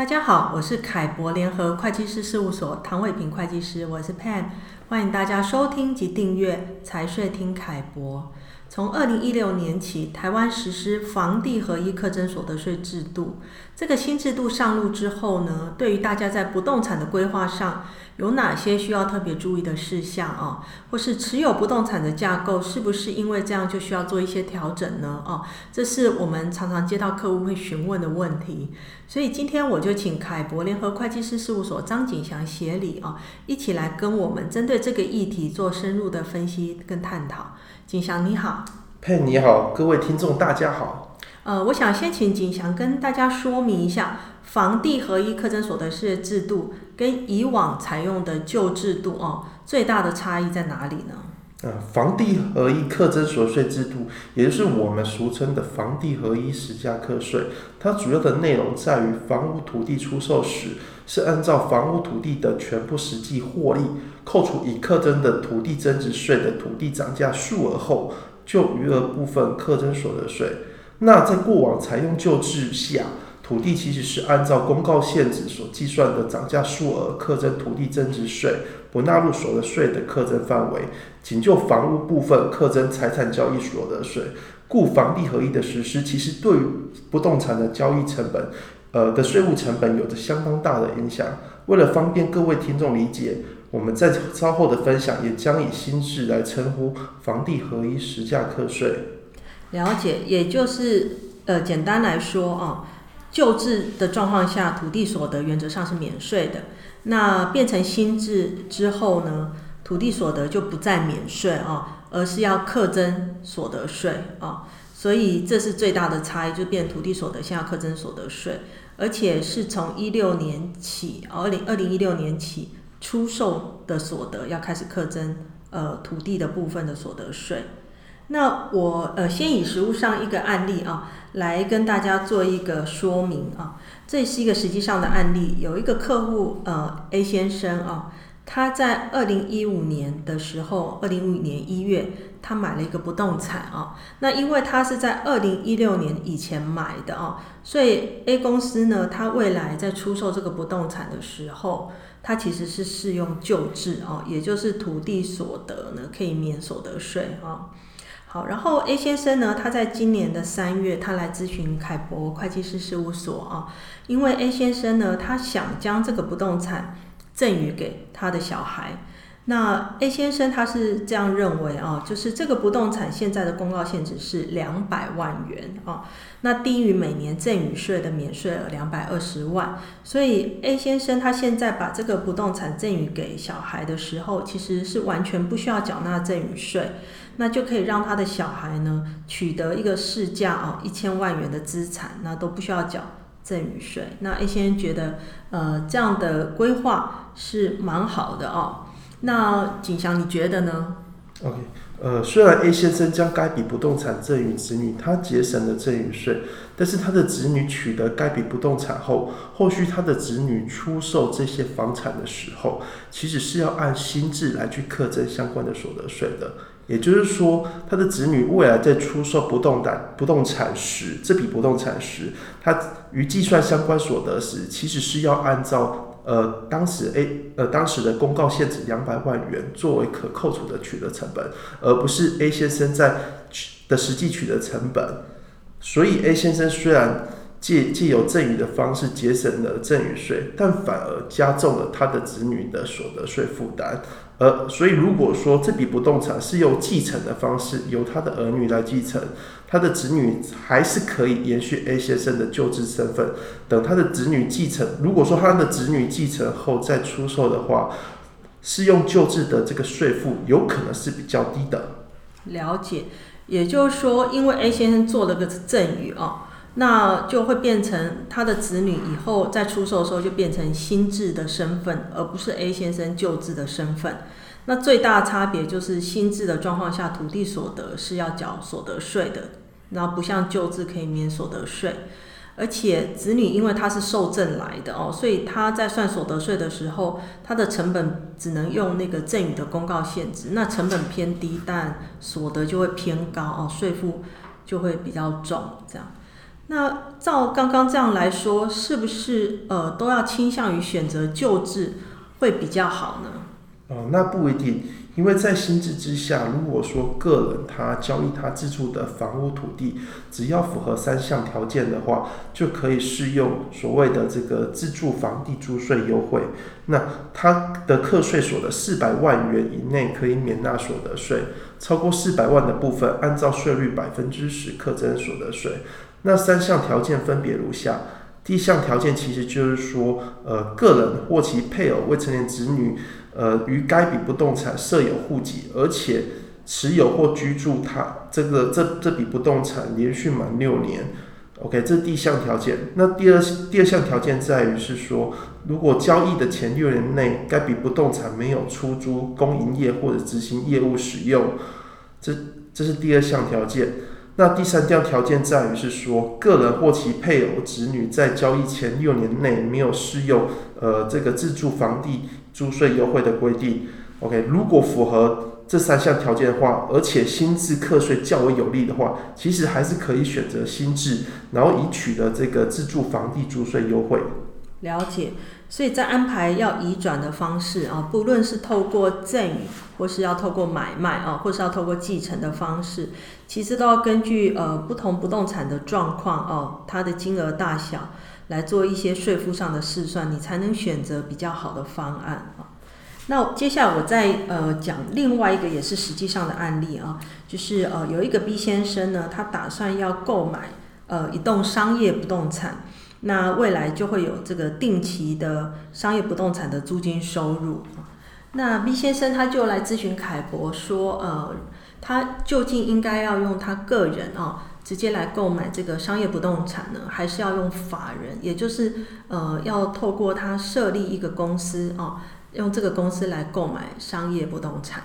[0.00, 4.44] 大家好，我是凯博联合会计师事务所唐伟平会计师，我是 Pan，
[4.88, 8.32] 欢迎大家收听及订阅财税听凯博。
[8.70, 13.40] 从二零一六年起，台湾实施房地合一课征所得税制度。
[13.76, 17.84] 这个新制度上路之后呢，对于大家在不动产的规划上，
[18.16, 20.64] 有哪些需要特别注意的事项啊？
[20.90, 25.22] 或是持有不动产的架构，是不是因为这样就需要做一些调整呢？
[25.26, 28.72] 哦，这是我们常常接到客户会询问的问题。
[29.08, 33.16] 所以今天我就请凯博联合会计师事务所张景祥协理啊，
[33.46, 37.52] 一起来跟我们针对这个议题做深入的分析跟探讨。
[37.86, 38.64] 景祥你好，
[39.00, 41.16] 佩你好，各位听众大家好。
[41.42, 51.14] 呃，我想先请景祥跟大家说明一下，房地合一课征所得税制度跟以往采用的旧制度哦，最大的差异在哪里呢？
[51.62, 57.46] 呃，房地合一课征所得税制度，也就是我们俗称的房地合一实价课税，
[57.78, 60.72] 它主要的内容在于房屋土地出售时，
[61.06, 63.80] 是按照房屋土地的全部实际获利，
[64.22, 68.12] 扣除已课征的土地增值税的土地涨价数额后，
[68.44, 70.52] 就余额部分课征所得税。
[70.98, 73.04] 那在过往采用旧制下，
[73.50, 78.58] 土地其实是按照公告限制所计算的涨价数额课征土地增值税，
[78.92, 80.82] 不纳入所得税的课征范围，
[81.20, 84.22] 仅就房屋部分课征财产交易所得税。
[84.68, 86.60] 故房地合一的实施，其实对于
[87.10, 88.50] 不动产的交易成本，
[88.92, 91.26] 呃的税务成本有着相当大的影响。
[91.66, 93.38] 为了方便各位听众理解，
[93.72, 98.94] 我们在稍后的分享也将以新制来称呼房地合一实价课税。
[99.72, 102.84] 了解，也就是呃，简单来说啊，
[103.30, 106.62] 旧制的状况下，土地所得原则上是免税的。
[107.04, 114.68] 那变成新制之后呢，土地所得就不再免税啊，而是要课征所得税啊。
[114.92, 118.60] 所以这是最大的差异，就变土地所得现在课征所得税，
[118.98, 125.36] 而且是从一六年起，二零二零一六年起出售的所得要开始课征
[125.70, 127.64] 呃土地的部分的所得税。
[128.26, 133.80] 那我呃先以实务上一个案例啊，来跟大家做一个说明啊。
[134.06, 138.12] 这是一个实际上的案例，有一个客户呃 A 先生啊，
[138.44, 142.12] 他在二零一五年的时候，二零一五年一月，
[142.42, 143.96] 他买了一个不动产啊。
[144.18, 151.92] 那因为他是在二零一六年以前买的啊，所以 A 公司呢，他未来在出售这个不动产的时候，
[152.24, 157.70] 他其实是适用旧制啊，也就是土地所得呢可以免所得税啊。
[158.32, 163.74] 好，然后 A 先生呢，他在今年的三月，他来咨询凯博会计师事务所啊，
[164.06, 166.94] 因为 A 先生呢，他想将这个不动产
[167.34, 168.98] 赠与给他的小孩。
[169.46, 176.04] 那 A 先生他是这样认为啊，就是这个不动产现在的公告限值是两百万元啊，
[176.42, 186.92] 那低于每年赠与税的免税额两百二十万，所以 A 先生他现在把这个不动产赠与给小孩的时候，其实是完全不需要缴纳赠与税。
[187.40, 193.00] 那就可以让他的小孩呢取得一个市价啊一千万元的资产，那都不需要缴
[193.42, 194.08] 赠与税。
[194.18, 195.18] 那 A 先生觉得
[195.48, 198.84] 呃这样的规划是蛮好的哦。
[199.22, 200.96] 那景祥你觉得呢
[201.42, 201.56] ？OK，
[202.02, 206.42] 呃，虽然 A 先生将该笔不动产赠与子女，他节省了赠与税，
[206.76, 216.52] 但是他的子女取得该笔不动产后，后续他的子女出售这些房产的时候，其实是要按新制来去课征相关的所得税的。
[216.90, 222.76] 也就是说，他的子女未来在出售不动产不动产时，这笔不动产时，他
[223.12, 231.46] 于计算相关所得时，其实是要按照呃当时 A 呃当时的公告限制两百万元作为可扣除的取得成本，
[231.80, 233.14] 而不是 A 先生在
[233.88, 235.22] 的实际取得成本。
[235.80, 237.28] 所以 A 先生虽然
[237.60, 244.02] 借借由赠与的方式节省了赠与税，但反而加重了他的子女的所得税负担。
[244.40, 249.20] 呃，所以如果说这笔不动产是用继承的方式由他的儿女来继承，
[249.68, 253.32] 他的子女还是可以延续 A 先生的旧制身份。
[253.68, 257.90] 等他的子女继承，如果说他的子女继承后再出售的话，
[258.62, 262.06] 适用旧制的这个税负有可能是比较低的。
[262.44, 263.04] 了解，
[263.46, 266.46] 也就是说，因为 A 先生做了个赠与啊。
[266.80, 274.22] 那就会变成他的子女以后在出售的时候就变成新制的身份，而不是 A 先生旧制的身份。
[274.64, 279.50] 那最大的差别就是新制的状况下，土地所得是要缴所得税的，
[279.90, 281.94] 然后不像旧制可以免所得税。
[282.56, 294.22] 而且子女因为他是受赠来的哦，所以他在算所得税的时候，他的成本只能用那个赠与的公告现值，那成本偏低，但所得就会偏高哦，税负
[294.64, 296.06] 就会比较重这样。
[296.70, 301.94] 那照刚刚这样来说，是不是呃都要倾向于选择旧制
[302.38, 303.30] 会比较好呢？
[303.88, 304.84] 哦，那不一定。
[305.16, 310.00] 因为在新制之下，如果说个人他交易他自住的房屋土地，
[310.30, 316.42] 只要符合三项条件的话，就可以适用所谓的这个自住房地租税优惠。
[316.86, 317.02] 那
[317.34, 321.42] 他的课税所得四百万元以内可以免纳所得税，
[321.80, 325.82] 超过四百万的部分，按照税率百分之十课征所得税。
[326.22, 328.00] 那三项条件分别如下：
[328.44, 332.98] 第一项条件其实就是说，呃，个人或其配偶、未成年子女。
[333.32, 336.24] 呃，于该笔不动产设有户籍，而且
[336.66, 341.12] 持有或居住它这个这这笔不动产连续满六年
[341.60, 342.76] ，OK，这第一项条件。
[342.96, 343.40] 那第二
[343.70, 345.32] 第二项条件在于是说，
[345.68, 351.52] 如果交易的前六年内，该笔不动产没有出租、供营业或者执行业务使用，
[352.20, 352.34] 这
[352.74, 353.92] 这是第二项条件。
[354.40, 360.46] 那第三项条件在于是说，个人或其配偶、子女在交易前六年内没有适用
[360.80, 362.22] 呃这个自住房地。
[362.52, 363.86] 租税优惠的规定
[364.18, 371.20] ，OK，如果符合这三项条件的话，而且新制课税较为有利的话，其实还是可以选择新制，
[371.52, 374.20] 然后以取得这个自住房地租税优惠。
[374.80, 375.34] 了解，
[375.68, 379.60] 所以在安排要移转的方式啊，不论是透过赠与，
[379.98, 383.10] 或是要透过买卖啊，或是要透过继承的方式，
[383.50, 387.98] 其实都要根据呃不同不动产的状况哦，它的金额大小。
[388.46, 392.74] 来做一些税负上的试算，你才能选择比较好的方案啊。
[393.26, 400.70] 那接下来我再呃讲另外一个也是实际上的案例啊，就是呃有一个 B 先生呢，他打算要购买
[401.06, 402.78] 呃一栋商业不动产，
[403.20, 407.82] 那未来就会有这个定期的商业不动产的租金收入。
[408.54, 411.54] 那 B 先生他就来咨询凯博说，呃，
[412.00, 414.64] 他究竟应该要用他个人啊。
[414.82, 418.38] 直接来购买这个商业不动产呢，还是要用法人？
[418.40, 418.92] 也就是
[419.28, 422.16] 呃，要透过他设立一个公司哦，
[422.54, 425.02] 用这个公司来购买商业不动产。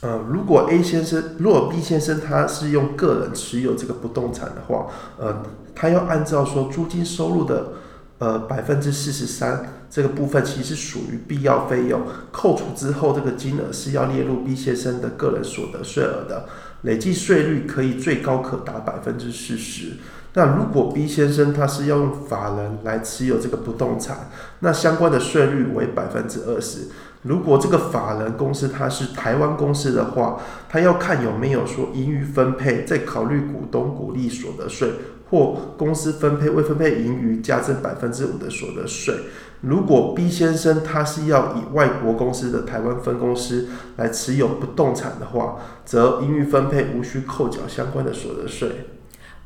[0.00, 4.86] 呃，如果 A 先生，如果 B 先生他是用个人持有这个不动产的话，
[5.18, 5.42] 呃，
[5.74, 7.74] 他要按照说租金收入的
[8.20, 16.46] 呃百分之四十三这个部分，其实属于必要费用，扣除之后这个金额是要列入 B 先生的个人所得税额的。
[16.82, 19.96] 累计税率可以最高可达百分之四十。
[20.32, 24.30] 那如果 B 先生他是要用法人来持有这个不动产，
[24.60, 26.88] 那相关的税率为百分之二十。
[27.22, 30.40] 如果这个法人公司它是台湾公司的话，
[30.70, 34.90] 他要看有没有说盈余分配，再考虑股东股利所得税，
[35.30, 39.14] 或公司分配未分配盈余加征百分之五的所得税。
[39.62, 48.86] 如果 B 先生他是要以外国公司的台湾分公司来持有不动产的话，则盈余分配无需扣缴相关的所得税。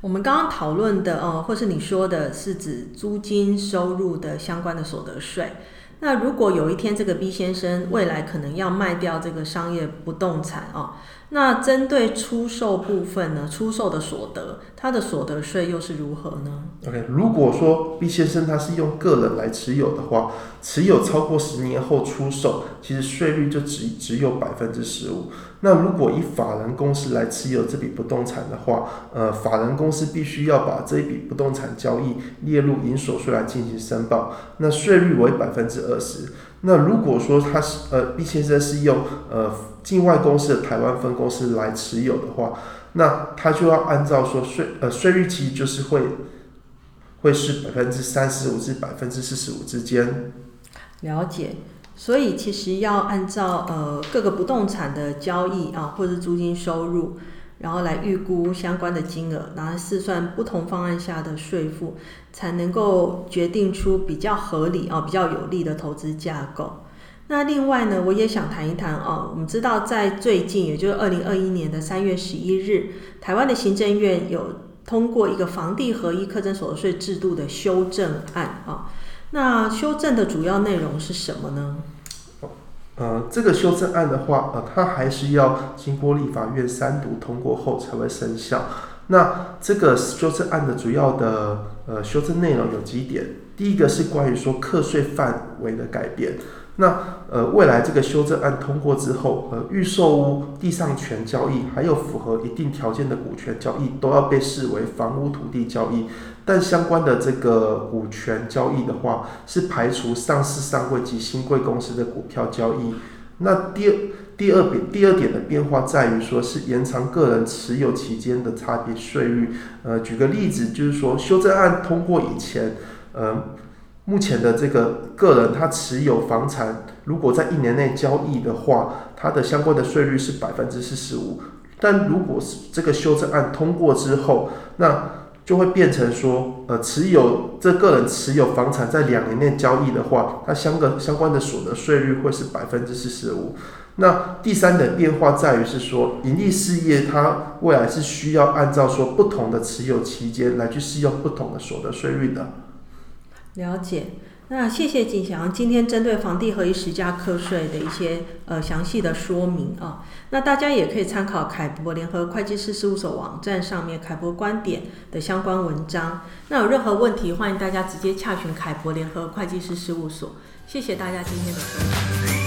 [0.01, 5.53] 我们刚刚讨论的哦，或是你说的是指租金收入的相关的所得税。
[6.01, 10.91] 那如果有一天这个 B 先生未来可能要卖掉这个商业不动产哦。
[11.35, 20.31] 那针对出售部分呢，出售的所得，他的所得税又是如何呢？OK，如果说 B 先生他是用个人来持有的话，
[20.63, 25.33] 持有超过十年后出售，其实税率就只只有百分之十五。
[25.63, 36.33] 那如果以法人公司来持有这笔不动产的话，呃，法人公司必须要把这一笔不动产交易列入营所税来进行申报，那税率为百分之二十。
[36.61, 38.99] 那如果说他是呃 B 先生是用
[39.29, 39.51] 呃。
[39.85, 42.59] 境外公司的台湾分公司来持有的话，
[42.95, 46.03] 那他就要按照说税呃税率期就是会
[47.21, 50.33] 会是百分之三十五至百分之四十五之间。
[51.03, 51.57] 了解，
[51.95, 57.19] 所以其实要按照呃各个不动产的交易啊，或者租金收入，
[57.59, 61.97] 然后来预估相关的金额，然后试算不同方案下的税负，
[62.33, 66.84] 才能够决定出比较合理啊、比较有利的投资架构。
[67.29, 69.31] 那另外呢，我也想谈一谈哦。
[69.33, 78.91] 我们知道，在最近，也就是二零二一年的三月十一日，台湾的行政院有通过一个房地合一课征所得税制度的修正案啊。
[79.31, 81.77] 那修正的主要内容是什么呢？
[82.97, 88.67] 呃，这个修正案的话，呃，它还是要经过立法院三读通过后才会生效。
[89.09, 93.27] 那这个修正案的主要的呃修正内容有几点？
[93.57, 96.39] 第一个是关于说课税范围的改变。
[96.77, 106.07] 那呃，未来这个修正案通过之后，呃，预售屋地上权交易，还有符合一定条件的股权交易，都要被视为房屋土地交易。
[106.45, 112.95] 但相关的这个股权交易的话，是排除上市上柜及新贵公司的股票交易。
[113.39, 113.95] 那第二
[114.37, 119.55] 第二点，第二点的变化在于说是延长个人持有期间的差别税率。
[119.85, 122.77] 呃，举个例子，就是说修正案通过以前，
[123.13, 123.55] 呃，
[124.07, 131.41] 目前的这个个人他持有房产，如果在一年内交易的话，它的相关的税率是百分之四十五。
[131.81, 135.11] 但如果是这个修正案通过之后，那
[135.45, 143.55] 就会变成说，呃，持有这个人持有房产在两年内交易的话，它相个相关的所得税率会是百分之四十五。
[143.97, 152.47] 那第三点变化在于是说，盈利事业它未来是需要按照说不同的持有期间来去适用不同的所得税率的。
[153.55, 154.07] 了解。
[154.49, 160.05] 那谢谢景祥今天针对房地合一实价课税的一些呃详细的说明啊。
[160.31, 166.21] 那大家也可以参考凯博联合会计师事务所网站上面凯博观点的相关文章。
[166.51, 170.33] 那有任何问题，欢迎大家直接洽询凯博联合会计师事务所。
[170.67, 171.79] 谢谢大家今天的收
[172.27, 172.44] 听。